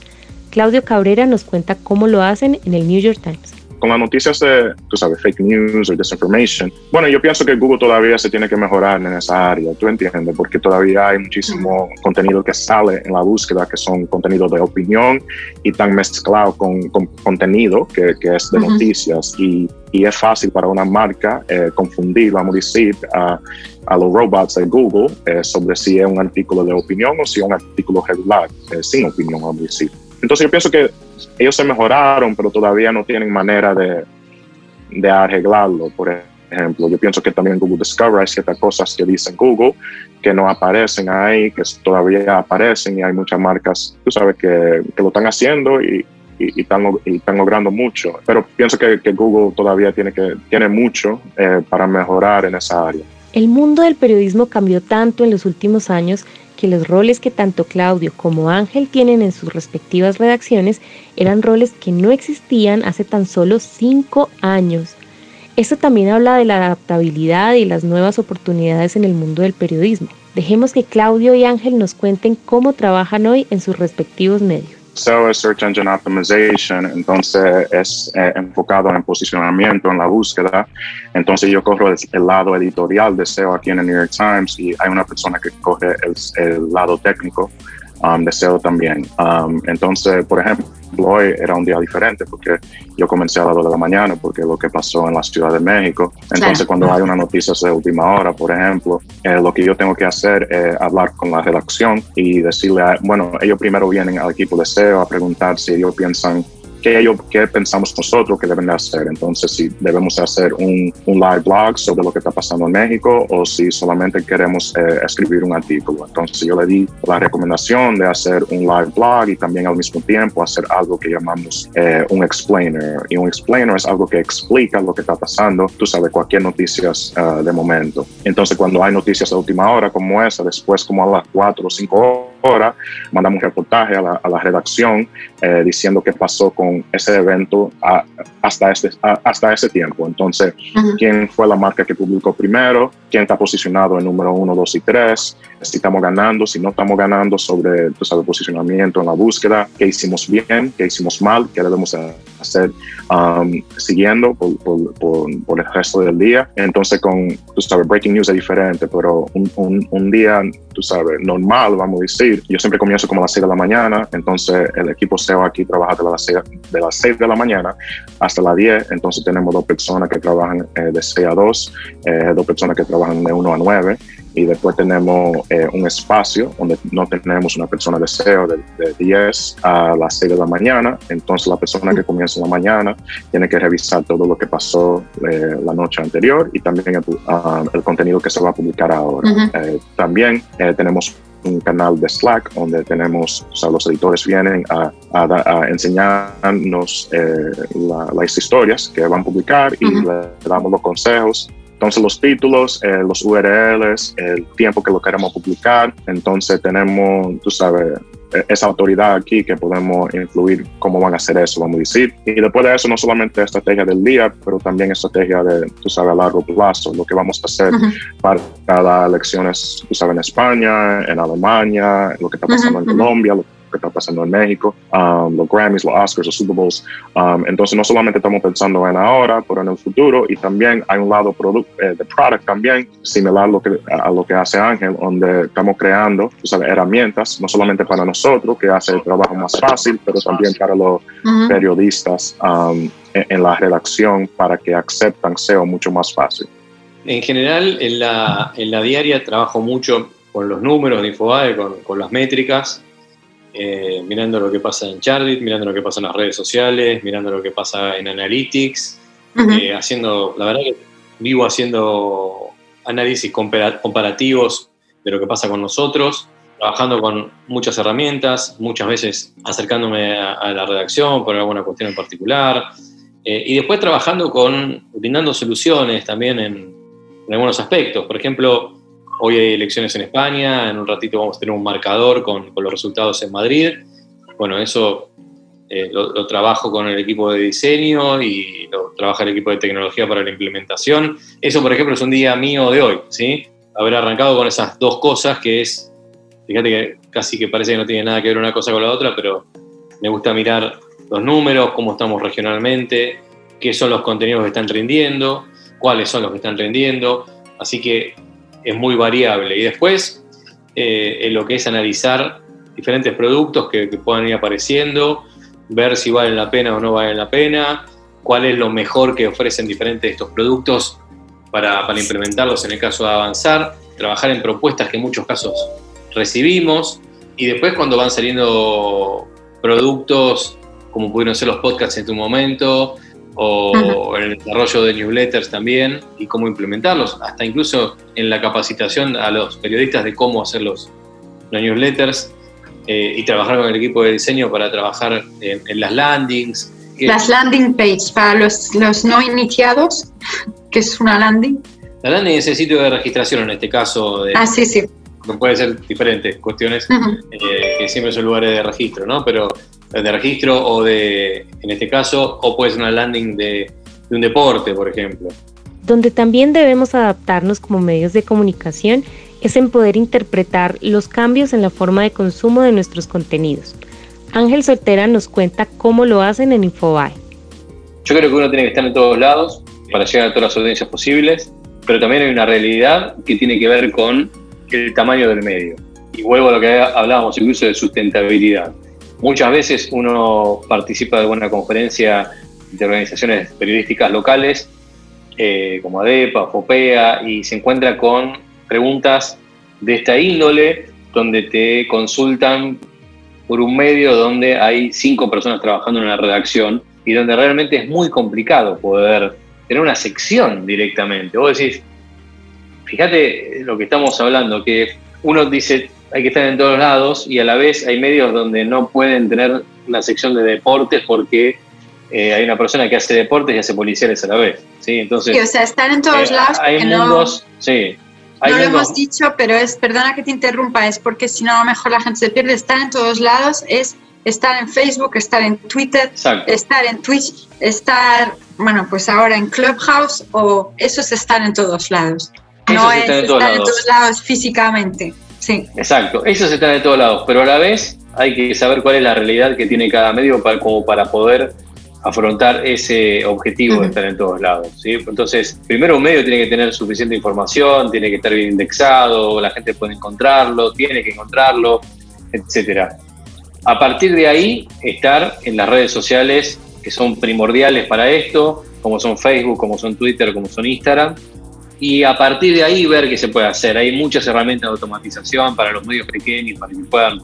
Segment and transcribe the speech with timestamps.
[0.49, 4.39] Claudio Cabrera nos cuenta cómo lo hacen en el New York Times con las noticias
[4.39, 8.47] de, tú sabes, fake news o disinformation, bueno, yo pienso que Google todavía se tiene
[8.49, 10.35] que mejorar en esa área, ¿tú entiendes?
[10.35, 15.21] Porque todavía hay muchísimo contenido que sale en la búsqueda que son contenidos de opinión
[15.63, 16.89] y tan mezclado con,
[17.23, 22.31] contenido que, que, es de noticias y, y, es fácil para una marca eh, confundir,
[22.31, 23.39] vamos a decir, a,
[23.87, 27.39] a los robots de Google eh, sobre si es un artículo de opinión o si
[27.39, 29.91] es un artículo regular, eh, sin opinión, vamos a decir.
[30.21, 30.89] Entonces yo pienso que
[31.37, 34.03] ellos se mejoraron, pero todavía no tienen manera de,
[34.89, 35.89] de arreglarlo.
[35.95, 36.17] Por
[36.49, 39.73] ejemplo, yo pienso que también Google Discover hay ciertas cosas que dicen Google
[40.21, 45.03] que no aparecen ahí, que todavía aparecen y hay muchas marcas, tú sabes, que, que
[45.03, 46.03] lo están haciendo y,
[46.39, 46.83] y, están,
[47.37, 48.19] logrando mucho.
[48.25, 53.03] Pero pienso que, Google todavía tiene, que, tiene mucho eh, para mejorar en esa área.
[53.33, 57.65] El mundo del periodismo cambió tanto en los últimos años que los roles que tanto
[57.65, 60.81] Claudio como Ángel tienen en sus respectivas redacciones
[61.15, 64.95] eran roles que no existían hace tan solo cinco años.
[65.55, 70.09] Esto también habla de la adaptabilidad y las nuevas oportunidades en el mundo del periodismo.
[70.35, 74.84] Dejemos que Claudio y Ángel nos cuenten cómo trabajan hoy en sus respectivos medios.
[74.95, 80.67] SEO es Search Engine Optimization, entonces es eh, enfocado en posicionamiento, en la búsqueda.
[81.13, 84.73] Entonces yo corro el, lado editorial de SEO aquí en el New York Times y
[84.79, 85.95] hay una persona que coge
[86.37, 87.51] el lado técnico
[88.01, 89.05] um, deseo también.
[89.17, 90.65] Um, entonces, por ejemplo,
[90.97, 92.57] hoy era un día diferente porque
[92.97, 95.51] yo comencé a las 2 de la mañana porque lo que pasó en la Ciudad
[95.51, 96.13] de México.
[96.33, 99.95] Entonces, cuando hay una noticia de última hora, por ejemplo, eh, lo que yo tengo
[99.95, 104.31] que hacer es hablar con la redacción y decirle, a, bueno, ellos primero vienen al
[104.31, 106.43] equipo de SEO a preguntar si ellos piensan
[106.85, 109.07] qué, ellos, qué pensamos nosotros que deben de hacer.
[109.07, 113.25] Entonces, si debemos hacer un, un, live blog sobre lo que está pasando en México
[113.27, 116.05] o si solamente queremos eh, escribir un artículo.
[116.05, 119.99] Entonces, yo le di la recomendación de hacer un live blog y también al mismo
[120.01, 122.97] tiempo hacer algo que llamamos eh, un explainer.
[123.09, 126.91] Y un explainer es algo que explica lo que está pasando, tú sabes, cualquier noticia
[126.91, 128.05] uh, de momento.
[128.23, 131.69] Entonces, cuando hay noticias de última hora como esa, después como a las 4 o
[131.69, 132.75] 5 horas, hora,
[133.11, 135.07] mandamos un reportaje a la, redacción
[135.41, 137.71] eh, diciendo qué pasó con ese evento
[138.41, 140.05] hasta, este, hasta ese tiempo.
[140.07, 140.53] Entonces,
[140.97, 144.81] quién fue la marca que publicó primero, quién está posicionado en número uno, dos y
[144.81, 147.93] tres, si estamos ganando, si no estamos ganando sobre el
[148.25, 151.95] posicionamiento en la búsqueda, qué hicimos bien, qué hicimos mal, qué debemos
[152.39, 152.71] hacer
[153.09, 156.49] um, siguiendo por, por, el resto del día.
[156.55, 160.41] Entonces, con, tú sabes, breaking news es diferente, pero un, un, un día,
[160.73, 163.55] tú sabes, normal, vamos a decir, yo siempre comienzo como a las 6 de la
[163.55, 166.37] mañana, entonces el equipo SEO aquí trabaja de las 6
[166.71, 167.75] de, las 6 de la mañana
[168.19, 171.73] hasta las 10, entonces tenemos dos personas que trabajan eh, de 6 a 2,
[172.05, 173.97] eh, dos personas que trabajan de 1 a 9
[174.35, 178.59] y después tenemos eh, un espacio donde no tenemos una persona de SEO de,
[178.99, 182.95] 10 a las 6 de la mañana, entonces la persona que comienza en la mañana
[183.31, 188.19] tiene que revisar todo lo que pasó la noche anterior y también el, ah, contenido
[188.19, 189.29] que se va a publicar ahora.
[189.95, 190.43] también
[190.77, 191.15] tenemos
[191.45, 197.51] un canal de Slack donde tenemos, o sea, los editores vienen a, a, enseñarnos eh,
[198.13, 203.03] las historias que van a publicar y le damos los consejos entonces los títulos, eh,
[203.05, 207.99] los URLs, el tiempo que lo queremos publicar, entonces tenemos, tú sabes,
[208.33, 212.13] e-, esa autoridad aquí que podemos influir cómo van a hacer eso, vamos a decir.
[212.25, 216.11] Y después de eso, no solamente estrategia del día, pero también estrategia de, tú sabes,
[216.11, 217.73] a largo plazo, lo que vamos a hacer
[218.21, 223.35] para las elecciones, tú sabes, en España, en Alemania, lo que está pasando en Colombia,
[223.35, 226.85] que está pasando en México, um, los Grammys, los Oscars, los Super Bowls.
[227.15, 230.99] Um, entonces no solamente estamos pensando en ahora, pero en el futuro y también hay
[230.99, 231.35] un lado
[231.79, 235.77] eh, de product también, similar a lo, que, a lo que hace Ángel, donde estamos
[235.77, 236.29] creando
[236.67, 241.01] herramientas, no solamente para nosotros, que hace el trabajo más fácil, pero también para los
[241.47, 246.47] periodistas um, en, la redacción para que aceptan SEO mucho más fácil.
[247.05, 251.75] En general, en la, en la diaria trabajo mucho con los números de Infobae, con,
[251.83, 252.83] con las métricas,
[253.57, 257.03] eh, mirando lo que pasa en Charlit, mirando lo que pasa en las redes sociales,
[257.03, 258.99] mirando lo que pasa en Analytics,
[259.59, 260.75] eh, haciendo, la verdad que
[261.19, 262.49] vivo haciendo
[262.83, 264.69] análisis comparativos
[265.03, 270.65] de lo que pasa con nosotros, trabajando con muchas herramientas, muchas veces acercándome a, la
[270.65, 272.63] redacción por alguna cuestión en particular,
[273.23, 276.75] eh, y después trabajando con, brindando soluciones también en,
[277.27, 278.05] en algunos aspectos.
[278.05, 278.77] Por ejemplo,
[279.19, 282.71] Hoy hay elecciones en España, en un ratito vamos a tener un marcador con, los
[282.71, 283.71] resultados en Madrid.
[284.37, 285.09] Bueno, eso
[285.69, 290.07] eh, lo, trabajo con el equipo de diseño y lo trabaja el equipo de tecnología
[290.07, 291.17] para la implementación.
[291.41, 293.47] Eso, por ejemplo, es un día mío de hoy, ¿sí?
[293.73, 295.91] Haber arrancado con esas dos cosas que es,
[296.45, 298.91] fíjate que casi que parece que no tiene nada que ver una cosa con la
[298.91, 299.45] otra, pero
[300.01, 300.79] me gusta mirar
[301.09, 303.19] los números, cómo estamos regionalmente,
[303.59, 305.45] qué son los contenidos que están rindiendo,
[305.79, 307.25] cuáles son los que están rindiendo.
[307.59, 308.13] Así que
[308.65, 309.57] es muy variable.
[309.57, 310.25] Y después,
[310.75, 312.41] eh, en lo que es analizar
[312.75, 315.23] diferentes productos que, puedan ir apareciendo,
[315.69, 317.85] ver si valen la pena o no valen la pena,
[318.23, 320.99] cuál es lo mejor que ofrecen diferentes de estos productos
[321.51, 325.53] para, para implementarlos en el caso de avanzar, trabajar en propuestas que en muchos casos
[326.13, 326.99] recibimos
[327.37, 329.27] y después cuando van saliendo
[329.61, 330.57] productos
[330.95, 332.95] como pudieron ser los podcasts en tu momento,
[333.35, 339.15] o en el desarrollo de newsletters también y cómo implementarlos, hasta incluso en la capacitación
[339.15, 340.89] a los periodistas de cómo hacer los,
[341.51, 342.31] newsletters.
[342.87, 346.71] eh, y trabajar con el equipo de diseño para trabajar en, las landings.
[346.99, 350.11] Las landing page para los, los no iniciados,
[350.71, 351.61] que es una landing.
[352.03, 354.23] La landing es el sitio de registración en este caso.
[354.23, 354.83] De, ah, sí, sí.
[355.39, 356.87] Puede ser diferentes cuestiones
[357.31, 359.25] eh, que siempre son lugares de registro, ¿no?
[359.25, 359.47] Pero
[359.91, 363.71] de registro o de, en este caso, o puede ser una landing de,
[364.09, 365.29] de un deporte, por ejemplo.
[365.83, 369.03] Donde también debemos adaptarnos como medios de comunicación
[369.41, 373.75] es en poder interpretar los cambios en la forma de consumo de nuestros contenidos.
[374.33, 377.13] Ángel Soltera nos cuenta cómo lo hacen en Infobae.
[378.03, 380.57] Yo creo que uno tiene que estar en todos lados para llegar a todas las
[380.57, 381.51] audiencias posibles,
[381.85, 384.29] pero también hay una realidad que tiene que ver con
[384.71, 385.75] el tamaño del medio.
[386.13, 388.73] Y vuelvo a lo que hablábamos incluso de sustentabilidad.
[389.25, 392.29] Muchas veces uno participa de alguna conferencia
[392.71, 394.69] de organizaciones periodísticas locales,
[395.35, 399.35] eh, como ADEPA, FOPEA, y se encuentra con preguntas
[399.81, 402.77] de esta índole, donde te consultan
[403.47, 407.89] por un medio donde hay cinco personas trabajando en una redacción y donde realmente es
[407.89, 409.33] muy complicado poder
[409.67, 411.35] tener una sección directamente.
[411.35, 411.81] Vos decís,
[412.85, 414.89] fíjate lo que estamos hablando, que
[415.23, 418.63] uno dice hay que estar en todos lados y a la vez hay medios donde
[418.65, 421.59] no pueden tener una sección de deportes porque
[422.11, 424.59] eh, hay una persona que hace deportes y hace policiales a la vez.
[424.79, 424.99] ¿sí?
[424.99, 426.59] Entonces, o sea, estar en todos eh, lados.
[426.61, 427.97] Hay mundos, sí,
[428.41, 431.59] no lo hemos dicho, pero es, perdona que te interrumpa, es porque si no, a
[431.59, 432.53] lo mejor la gente se pierde.
[432.53, 436.11] Estar en todos lados es estar en Facebook, estar en Twitter,
[436.47, 441.91] estar en Twitch, estar, bueno, pues ahora en Clubhouse, o eso es estar en todos
[441.91, 442.31] lados.
[442.67, 444.21] no es estar, en todos, lados.
[444.21, 445.13] físicamente.
[445.45, 445.63] Sí.
[445.77, 448.95] Exacto, eso es estar en todos lados, pero a la vez hay que saber cuál
[448.95, 451.53] es la realidad que tiene cada medio para, como para poder
[452.03, 454.69] afrontar ese objetivo de estar en todos lados.
[454.81, 454.93] ¿sí?
[454.93, 459.51] Entonces, primero un medio tiene que tener suficiente información, tiene que estar bien indexado, la
[459.51, 461.79] gente puede encontrarlo, tiene que encontrarlo,
[462.31, 462.97] etcétera.
[463.65, 468.99] A partir de ahí, estar en las redes sociales que son primordiales para esto, como
[468.99, 471.13] son Facebook, como son Twitter, como son Instagram,
[471.79, 473.77] y a partir de ahí ver qué se puede hacer.
[473.77, 477.19] Hay muchas herramientas de automatización para los medios pequeños, para que puedan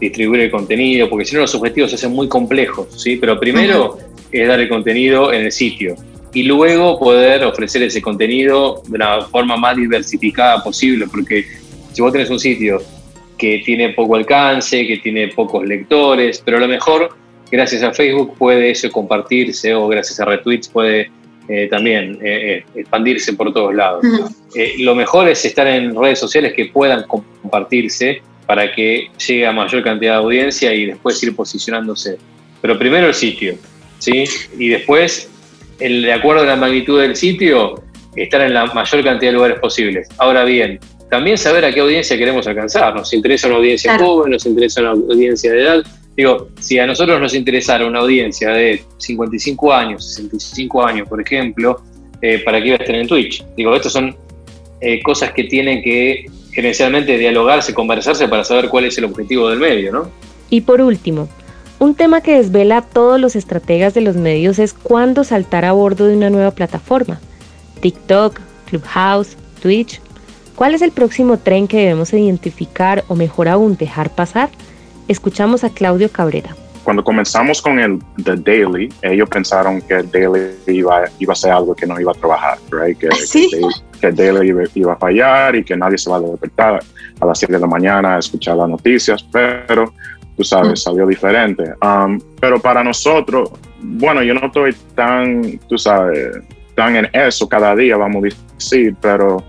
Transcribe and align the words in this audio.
distribuir 0.00 0.42
el 0.42 0.50
contenido, 0.50 1.08
porque 1.08 1.24
si 1.24 1.34
no 1.34 1.42
los 1.42 1.54
objetivos 1.54 1.90
se 1.90 1.96
hacen 1.96 2.12
muy 2.12 2.28
complejos, 2.28 3.02
¿sí? 3.02 3.16
Pero 3.16 3.38
primero 3.38 3.98
es 4.30 4.46
dar 4.46 4.60
el 4.60 4.68
contenido 4.68 5.32
en 5.32 5.46
el 5.46 5.52
sitio 5.52 5.96
y 6.32 6.44
luego 6.44 6.98
poder 6.98 7.44
ofrecer 7.44 7.82
ese 7.82 8.00
contenido 8.02 8.82
de 8.86 8.98
la 8.98 9.22
forma 9.22 9.56
más 9.56 9.76
diversificada 9.76 10.62
posible, 10.62 11.06
porque 11.10 11.44
si 11.92 12.02
vos 12.02 12.12
tenés 12.12 12.30
un 12.30 12.38
sitio 12.38 12.80
que 13.36 13.62
tiene 13.64 13.90
poco 13.90 14.16
alcance, 14.16 14.86
que 14.86 14.98
tiene 14.98 15.28
pocos 15.28 15.66
lectores, 15.66 16.42
pero 16.44 16.58
a 16.58 16.60
lo 16.60 16.68
mejor 16.68 17.16
gracias 17.50 17.82
a 17.82 17.92
Facebook 17.92 18.36
puede 18.36 18.70
eso 18.70 18.90
compartirse 18.90 19.74
o 19.74 19.88
gracias 19.88 20.20
a 20.20 20.24
retweets 20.24 20.68
puede 20.68 21.10
eh, 21.48 21.66
también 21.70 22.18
eh, 22.22 22.64
eh, 22.74 22.80
expandirse 22.80 23.32
por 23.32 23.52
todos 23.54 23.74
lados. 23.74 24.04
lo 24.78 24.94
mejor 24.94 25.28
es 25.28 25.44
estar 25.44 25.66
en 25.66 25.94
redes 25.94 26.18
sociales 26.18 26.52
que 26.54 26.66
puedan 26.66 27.04
compartirse 27.04 28.20
para 28.46 28.70
que 28.72 29.08
llegue 29.26 29.46
a 29.46 29.52
mayor 29.52 29.82
cantidad 29.82 30.12
de 30.12 30.18
audiencia 30.18 30.74
y 30.74 30.86
después 30.86 31.22
ir 31.22 31.34
posicionándose. 31.34 32.18
Pero 32.60 32.78
primero 32.78 33.06
el 33.06 33.14
sitio, 33.14 33.56
¿sí? 33.98 34.24
Y 34.58 34.68
después, 34.68 35.30
el, 35.80 36.02
de 36.02 36.12
acuerdo 36.12 36.42
a 36.42 36.46
la 36.46 36.56
magnitud 36.56 37.00
del 37.00 37.16
sitio, 37.16 37.82
estar 38.14 38.40
en 38.40 38.54
la 38.54 38.66
mayor 38.66 39.04
cantidad 39.04 39.30
de 39.30 39.36
lugares 39.36 39.58
posibles. 39.58 40.08
Ahora 40.18 40.44
bien, 40.44 40.78
también 41.10 41.38
saber 41.38 41.64
a 41.64 41.72
qué 41.72 41.80
audiencia 41.80 42.16
queremos 42.18 42.46
alcanzar. 42.46 42.94
Nos 42.94 43.12
interesa 43.14 43.48
una 43.48 43.56
audiencia 43.56 43.98
joven, 43.98 44.32
nos 44.32 44.44
interesa 44.44 44.80
una 44.82 44.90
audiencia 44.90 45.52
de 45.52 45.62
edad. 45.62 45.86
Digo, 46.18 46.48
si 46.58 46.80
a 46.80 46.84
nosotros 46.84 47.20
nos 47.20 47.32
interesara 47.32 47.86
una 47.86 48.00
audiencia 48.00 48.50
de 48.50 48.82
55 48.96 49.72
años, 49.72 50.04
65 50.16 50.84
años, 50.84 51.08
por 51.08 51.20
ejemplo, 51.20 51.80
eh, 52.20 52.40
¿para 52.44 52.60
qué 52.60 52.66
iba 52.66 52.76
a 52.76 52.80
estar 52.80 52.96
en 52.96 53.06
Twitch? 53.06 53.46
Digo, 53.56 53.72
estas 53.72 53.92
son 53.92 54.16
eh, 54.80 55.00
cosas 55.04 55.30
que 55.30 55.44
tienen 55.44 55.80
que 55.80 56.26
gerencialmente 56.50 57.16
dialogarse, 57.16 57.72
conversarse 57.72 58.26
para 58.26 58.42
saber 58.42 58.68
cuál 58.68 58.86
es 58.86 58.98
el 58.98 59.04
objetivo 59.04 59.48
del 59.48 59.60
medio, 59.60 59.92
¿no? 59.92 60.10
Y 60.50 60.62
por 60.62 60.80
último, 60.80 61.28
un 61.78 61.94
tema 61.94 62.20
que 62.20 62.34
desvela 62.34 62.78
a 62.78 62.82
todos 62.82 63.20
los 63.20 63.36
estrategas 63.36 63.94
de 63.94 64.00
los 64.00 64.16
medios 64.16 64.58
es 64.58 64.74
cuándo 64.74 65.22
saltar 65.22 65.64
a 65.64 65.70
bordo 65.70 66.08
de 66.08 66.16
una 66.16 66.30
nueva 66.30 66.50
plataforma. 66.50 67.20
TikTok, 67.80 68.40
Clubhouse, 68.68 69.36
Twitch. 69.62 70.00
¿Cuál 70.56 70.74
es 70.74 70.82
el 70.82 70.90
próximo 70.90 71.38
tren 71.38 71.68
que 71.68 71.76
debemos 71.76 72.12
identificar 72.12 73.04
o 73.06 73.14
mejor 73.14 73.46
aún 73.46 73.76
dejar 73.76 74.10
pasar? 74.10 74.50
Escuchamos 75.08 75.64
a 75.64 75.70
Claudio 75.70 76.10
Cabrera. 76.10 76.54
Cuando 76.84 77.02
comenzamos 77.02 77.60
con 77.60 77.78
el 77.78 77.98
The 78.22 78.36
Daily, 78.36 78.92
ellos 79.02 79.28
pensaron 79.28 79.80
que 79.82 79.94
el 79.94 80.10
Daily 80.10 80.50
iba, 80.66 81.04
iba 81.18 81.32
a 81.32 81.36
ser 81.36 81.52
algo 81.52 81.74
que 81.74 81.86
no 81.86 82.00
iba 82.00 82.12
a 82.12 82.14
trabajar, 82.14 82.58
right? 82.70 82.96
que, 82.96 83.08
¿Ah, 83.08 84.06
el 84.06 84.14
Daily 84.14 84.68
iba, 84.74 84.92
a 84.92 84.96
fallar 84.96 85.56
y 85.56 85.64
que 85.64 85.76
nadie 85.76 85.98
se 85.98 86.10
va 86.10 86.16
a 86.16 86.20
despertar 86.20 86.82
a 87.20 87.26
las 87.26 87.38
7 87.38 87.54
de 87.54 87.58
la 87.58 87.66
mañana 87.66 88.16
a 88.16 88.18
escuchar 88.18 88.56
las 88.56 88.68
noticias, 88.68 89.22
pero 89.32 89.92
tú 90.36 90.44
sabes, 90.44 90.72
mm. 90.72 90.76
salió 90.76 91.06
diferente. 91.06 91.64
Um, 91.82 92.20
pero 92.40 92.60
para 92.60 92.84
nosotros, 92.84 93.50
bueno, 93.80 94.22
yo 94.22 94.34
no 94.34 94.46
estoy 94.46 94.74
tan, 94.94 95.58
tú 95.68 95.76
sabes, 95.76 96.38
tan 96.74 96.96
en 96.96 97.08
eso 97.12 97.48
cada 97.48 97.74
día, 97.74 97.96
vamos 97.96 98.24
a 98.24 98.54
decir, 98.54 98.94
pero 99.00 99.42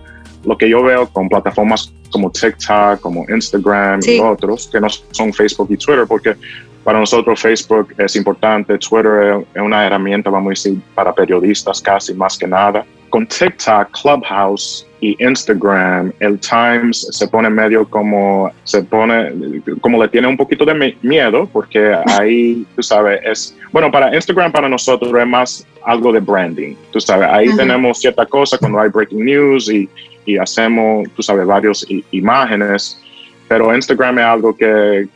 lo 0.43 0.57
que 0.57 0.69
yo 0.69 0.81
veo 0.83 1.07
con 1.07 1.29
plataformas 1.29 1.93
como 2.09 2.31
TikTok, 2.31 2.99
como 3.01 3.25
Instagram 3.29 3.99
y 4.05 4.19
otros, 4.19 4.67
que 4.71 4.79
no 4.79 4.89
son 4.89 5.33
Facebook 5.33 5.67
y 5.71 5.77
Twitter, 5.77 6.05
porque 6.07 6.35
para 6.83 6.99
nosotros 6.99 7.39
Facebook 7.39 7.93
es 7.97 8.15
importante, 8.15 8.77
Twitter 8.77 9.45
es 9.53 9.61
una 9.61 9.85
herramienta, 9.85 10.29
vamos 10.29 10.47
a 10.47 10.49
decir, 10.51 10.81
para 10.95 11.13
periodistas 11.13 11.81
casi 11.81 12.13
más 12.13 12.37
que 12.37 12.47
nada. 12.47 12.85
Con 13.09 13.27
TikTok, 13.27 13.89
Clubhouse 13.91 14.87
y 15.01 15.15
Instagram, 15.23 16.11
el 16.19 16.39
Times 16.39 17.07
se 17.11 17.27
pone 17.27 17.49
medio 17.49 17.87
como, 17.87 18.51
se 18.63 18.83
pone, 18.83 19.61
como 19.81 20.01
le 20.01 20.09
tiene 20.09 20.27
un 20.27 20.37
poquito 20.37 20.65
de 20.65 20.95
miedo, 21.01 21.49
porque 21.51 21.95
ahí, 22.19 22.65
tú 22.75 22.83
sabes, 22.83 23.19
es, 23.23 23.57
bueno, 23.71 23.91
para 23.91 24.13
Instagram 24.15 24.51
para 24.51 24.69
nosotros 24.69 25.11
es 25.13 25.27
más 25.27 25.67
algo 25.85 26.11
de 26.11 26.19
branding, 26.19 26.75
tú 26.91 26.99
sabes, 26.99 27.29
ahí 27.31 27.55
tenemos 27.55 27.99
cierta 27.99 28.25
cosa 28.25 28.57
cuando 28.57 28.79
hay 28.79 28.89
breaking 28.89 29.25
news 29.25 29.69
y, 29.71 29.89
y 30.29 30.37
hacemos, 30.37 31.09
tú 31.15 31.23
sabes, 31.23 31.45
varias 31.45 31.85
imágenes, 32.11 33.01
pero 33.47 33.75
Instagram 33.75 34.19
es 34.19 34.25
algo 34.25 34.55
que, 34.55 35.07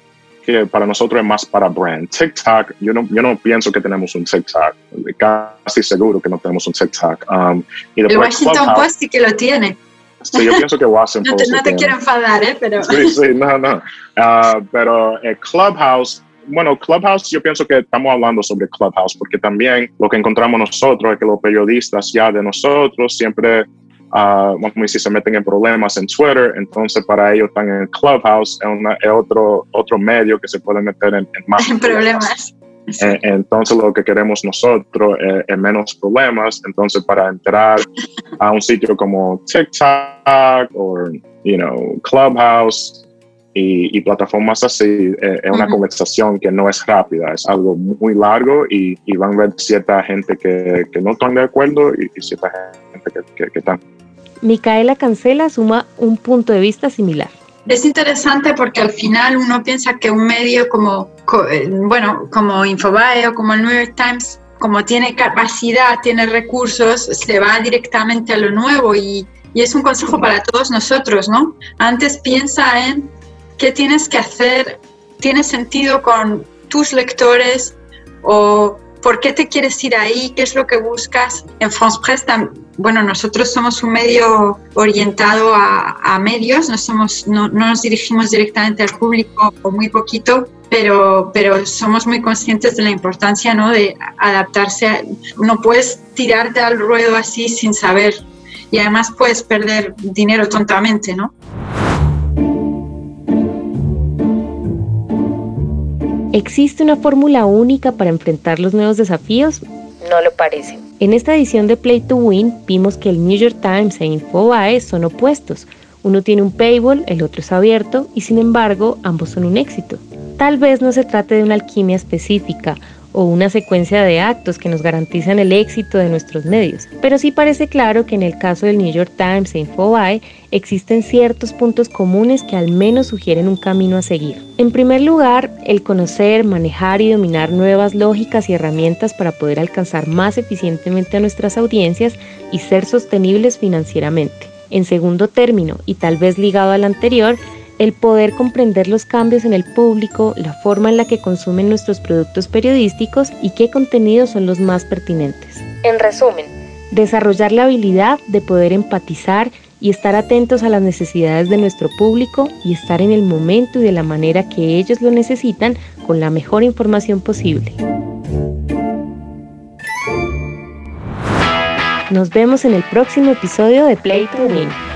que 0.44 0.66
para 0.66 0.88
nosotros 0.88 1.22
es 1.22 1.26
más 1.26 1.46
para 1.46 1.70
brand. 1.70 2.10
TikTok, 2.10 2.74
yo 2.80 2.94
no, 2.94 3.08
yo 3.12 3.22
no 3.22 3.38
pienso 3.38 3.72
que 3.72 3.80
tenemos 3.80 4.16
un 4.16 4.26
TikTok, 4.26 4.74
casi 5.18 5.84
seguro 5.84 6.20
que 6.20 6.30
no 6.30 6.40
tenemos 6.40 6.66
un 6.66 6.74
TikTok. 6.74 7.26
Um, 7.30 7.64
y 7.96 8.02
el 8.02 8.18
Washington 8.18 8.74
Post 8.76 9.02
sí 9.02 9.08
que 9.08 9.20
lo 9.20 9.32
tiene. 9.34 9.78
Sí, 10.24 10.46
yo 10.46 10.56
pienso 10.56 10.80
que 10.80 10.86
Washington 10.86 11.32
no 11.32 11.36
te, 11.36 11.52
No 11.52 11.62
te 11.62 11.76
quiero 11.76 11.94
enfadar, 11.94 12.44
¿eh? 12.44 12.58
Pero... 12.60 12.84
Sí, 12.84 13.10
sí, 13.10 13.36
no, 13.36 13.58
no. 13.60 13.84
Uh, 14.18 14.66
pero 14.72 15.22
el 15.22 15.38
Clubhouse, 15.38 16.24
bueno, 16.48 16.80
Clubhouse, 16.80 17.30
yo 17.30 17.40
pienso 17.40 17.68
que 17.68 17.80
estamos 17.80 18.12
hablando 18.12 18.42
sobre 18.42 18.68
Clubhouse, 18.70 19.16
porque 19.16 19.38
también 19.38 19.92
lo 20.00 20.10
que 20.10 20.18
encontramos 20.18 20.60
nosotros 20.60 21.14
es 21.14 21.20
que 21.20 21.26
los 21.26 21.40
periodistas 21.40 22.12
ya 22.12 22.32
de 22.32 22.42
nosotros 22.42 23.16
siempre 23.16 23.66
uh, 24.14 24.58
vamos 24.60 24.74
decir, 24.76 25.02
se 25.02 25.10
meten 25.10 25.36
en 25.36 25.44
problemas 25.44 25.98
en 25.98 26.08
Twitter, 26.08 26.54
entonces 26.56 27.06
para 27.06 27.34
ellos 27.34 27.50
están 27.50 27.70
en 27.70 27.88
Clubhouse, 27.88 28.60
es, 29.02 29.10
otro, 29.10 29.68
otro 29.72 29.98
medio 29.98 30.40
que 30.40 30.48
se 30.48 30.60
puede 30.60 30.82
meter 30.82 31.14
en, 31.14 31.28
más 31.48 31.68
problemas. 31.82 32.56
Eh, 33.02 33.20
entonces 33.22 33.78
lo 33.78 33.94
que 33.94 34.04
queremos 34.04 34.44
nosotros 34.44 35.18
es, 35.48 35.58
menos 35.58 35.96
problemas. 35.96 36.62
Entonces 36.66 37.04
para 37.06 37.30
entrar 37.30 37.80
a 38.40 38.52
un 38.52 38.62
sitio 38.62 38.96
como 38.98 39.42
TikTok 39.46 40.70
o 40.76 40.98
you 41.46 41.58
know, 41.58 42.00
Clubhouse 42.02 43.08
y, 43.56 44.02
plataformas 44.02 44.64
así, 44.64 45.14
eh, 45.22 45.40
es 45.44 45.52
una 45.52 45.68
conversación 45.68 46.40
que 46.40 46.52
no 46.52 46.68
es 46.70 46.84
rápida, 46.86 47.34
es 47.34 47.46
algo 47.48 47.76
muy 47.76 48.16
largo 48.16 48.66
y, 48.70 48.96
van 49.16 49.36
a 49.36 49.38
ver 49.38 49.54
cierta 49.58 50.02
gente 50.04 50.36
que, 50.36 50.86
que 50.92 51.02
no 51.02 51.12
están 51.12 51.36
de 51.36 51.44
acuerdo 51.44 51.94
y, 51.94 52.10
cierta 52.20 52.52
gente 52.92 53.12
que, 53.36 53.52
que, 53.52 53.60
están. 53.60 53.80
Micaela 54.44 54.96
Cancela 54.96 55.50
suma 55.50 55.88
un 55.98 56.18
punto 56.18 56.54
de 56.54 56.60
vista 56.60 56.90
similar. 56.90 57.30
Es 57.68 57.86
interesante 57.86 58.54
porque 58.54 58.82
al 58.82 58.92
final 58.92 59.38
uno 59.38 59.64
piensa 59.64 59.98
que 59.98 60.12
un 60.12 60.26
medio 60.26 60.68
como, 60.68 61.10
eh, 61.50 61.70
bueno, 61.72 62.28
como 62.30 62.66
Infobae 62.66 63.26
o 63.28 63.34
como 63.34 63.54
el 63.54 63.64
New 63.64 63.72
York 63.72 63.94
Times, 63.96 64.40
como 64.60 64.84
tiene 64.84 65.16
capacidad, 65.16 66.00
tiene 66.04 66.26
recursos, 66.26 67.06
se 67.06 67.40
va 67.40 67.60
directamente 67.62 68.34
a 68.34 68.38
lo 68.38 68.52
nuevo 68.52 68.94
y, 68.94 69.26
y 69.54 69.62
es 69.62 69.74
un 69.76 69.82
consejo 69.82 70.20
para 70.20 70.44
todos 70.44 70.72
nosotros, 70.72 71.30
¿no? 71.30 71.56
Antes 71.78 72.18
piensa 72.18 72.88
en 72.88 73.10
qué 73.58 73.72
tienes 73.72 74.10
que 74.10 74.18
hacer, 74.18 74.80
tiene 75.22 75.42
sentido 75.44 76.02
con 76.02 76.46
tus 76.68 76.92
lectores 76.92 77.76
o 78.24 78.78
¿Por 79.04 79.20
qué 79.20 79.34
te 79.34 79.50
quieres 79.50 79.84
ir 79.84 79.96
ahí? 79.98 80.30
¿Qué 80.30 80.44
es 80.44 80.56
lo 80.56 80.66
que 80.66 80.78
buscas? 80.78 81.46
En 81.60 81.70
France 81.70 82.00
Press, 82.02 82.26
bueno, 82.78 83.04
nosotros 83.04 83.52
somos 83.52 83.84
un 83.84 83.92
medio 83.92 84.58
orientado 84.74 85.54
a, 85.54 86.20
medios, 86.20 86.70
no, 86.70 86.78
somos, 86.78 87.28
no, 87.28 87.48
nos 87.50 87.82
dirigimos 87.82 88.32
directamente 88.32 88.84
al 88.84 88.90
público 88.90 89.54
o 89.62 89.72
muy 89.72 89.90
poquito, 89.90 90.48
pero, 90.70 91.32
pero 91.34 91.66
somos 91.66 92.08
muy 92.08 92.22
conscientes 92.22 92.76
de 92.78 92.84
la 92.84 92.90
importancia 92.90 93.54
¿no? 93.54 93.70
de 93.70 93.96
adaptarse. 94.18 95.06
no 95.38 95.62
puedes 95.62 96.00
tirarte 96.14 96.60
al 96.60 96.80
ruedo 96.80 97.16
así 97.16 97.50
sin 97.50 97.74
saber 97.74 98.16
y 98.72 98.80
además 98.80 99.12
puedes 99.16 99.44
perder 99.44 99.94
dinero 99.98 100.50
tontamente, 100.50 101.16
¿no? 101.16 101.34
¿Existe 106.34 106.82
una 106.82 106.96
fórmula 106.96 107.46
única 107.46 107.92
para 107.92 108.10
enfrentar 108.10 108.60
los 108.60 108.74
nuevos 108.74 108.98
desafíos? 108.98 109.62
No 110.10 110.22
lo 110.22 110.32
parece. 110.32 110.80
En 111.04 111.12
esta 111.12 111.36
edición 111.36 111.68
de 111.68 111.76
Play 111.76 112.00
to 112.00 112.16
Win 112.16 112.54
vimos 112.66 112.96
que 112.96 113.10
el 113.10 113.28
New 113.28 113.38
York 113.38 113.58
Times 113.62 114.00
e 114.00 114.06
Infobae 114.06 114.80
son 114.80 115.04
opuestos. 115.04 115.68
Uno 116.02 116.22
tiene 116.22 116.42
un 116.42 116.54
paywall, 116.54 117.04
el 117.08 117.24
otro 117.24 117.42
es 117.42 117.52
abierto 117.52 118.08
y 118.16 118.22
sin 118.22 118.38
embargo 118.38 118.98
ambos 119.04 119.32
son 119.32 119.44
un 119.44 119.58
éxito. 119.58 119.98
Tal 120.38 120.58
vez 120.58 120.82
no 120.82 120.94
se 120.94 121.04
trate 121.04 121.36
de 121.36 121.44
una 121.44 121.56
alquimia 121.56 121.98
específica 121.98 122.78
o 123.14 123.24
una 123.24 123.50
secuencia 123.50 124.04
de 124.04 124.20
actos 124.20 124.58
que 124.58 124.70
nos 124.70 124.82
garantizan 124.82 125.40
el 125.40 125.52
éxito 125.52 125.98
de 125.98 126.10
nuestros 126.10 126.46
medios. 126.46 126.88
Pero 127.02 127.18
sí 127.18 127.32
parece 127.32 127.68
claro 127.68 128.06
que 128.06 128.16
en 128.16 128.24
el 128.24 128.38
caso 128.38 128.66
del 128.66 128.78
New 128.78 128.92
York 128.92 129.12
Times 129.16 129.56
e 129.56 129.60
Infobae 129.60 130.22
existen 130.52 131.04
ciertos 131.04 131.54
puntos 131.54 131.90
comunes 131.90 132.44
que 132.44 132.56
al 132.56 132.72
menos 132.72 133.08
sugieren 133.08 133.48
un 133.48 133.58
camino 133.58 133.98
a 133.98 134.02
seguir. 134.02 134.42
En 134.58 134.72
primer 134.72 135.02
lugar, 135.02 135.52
el 135.66 135.84
conocer, 135.84 136.44
manejar 136.44 137.02
y 137.02 137.12
dominar 137.12 137.52
nuevas 137.52 137.96
lógicas 137.96 138.50
y 138.50 138.54
herramientas 138.54 139.14
para 139.14 139.32
poder 139.32 139.60
alcanzar 139.60 140.08
más 140.08 140.38
eficientemente 140.38 141.18
a 141.18 141.20
nuestras 141.20 141.58
audiencias 141.58 142.16
y 142.52 142.60
ser 142.60 142.86
sostenibles 142.86 143.58
financieramente. 143.58 144.54
En 144.70 144.86
segundo 144.86 145.28
término, 145.28 145.78
y 145.86 145.94
tal 145.94 146.18
vez 146.18 146.40
ligado 146.40 146.72
al 146.72 146.84
anterior, 146.84 147.38
el 147.80 147.94
poder 147.94 148.34
comprender 148.34 148.88
los 148.88 149.06
cambios 149.06 149.46
en 149.46 149.54
el 149.54 149.64
público, 149.64 150.34
la 150.38 150.54
forma 150.54 150.90
en 150.90 150.98
la 150.98 151.06
que 151.06 151.20
consumen 151.20 151.70
nuestros 151.70 152.00
productos 152.00 152.48
periodísticos 152.48 153.32
y 153.42 153.52
qué 153.52 153.70
contenidos 153.70 154.32
son 154.32 154.46
los 154.46 154.60
más 154.60 154.86
pertinentes. 154.86 155.58
En 155.84 156.00
resumen, 156.00 156.46
desarrollar 156.92 157.52
la 157.52 157.66
habilidad 157.66 158.20
de 158.28 158.42
poder 158.42 158.74
empatizar 158.74 159.52
y 159.82 159.90
estar 159.90 160.16
atentos 160.16 160.64
a 160.64 160.70
las 160.70 160.82
necesidades 160.82 161.50
de 161.50 161.58
nuestro 161.58 161.90
público 161.98 162.48
y 162.64 162.74
estar 162.74 163.02
en 163.02 163.12
el 163.12 163.24
momento 163.24 163.80
y 163.80 163.84
de 163.84 163.92
la 163.92 164.04
manera 164.04 164.48
que 164.48 164.78
ellos 164.78 165.02
lo 165.02 165.12
necesitan 165.12 165.78
con 166.08 166.20
la 166.20 166.30
mejor 166.30 166.64
información 166.64 167.20
posible. 167.20 167.74
Nos 172.12 172.30
vemos 172.30 172.64
en 172.64 172.76
el 172.76 172.84
próximo 172.84 173.32
episodio 173.32 173.86
de 173.86 173.98
Play 173.98 174.28
to 174.28 174.44
Win. 174.44 174.93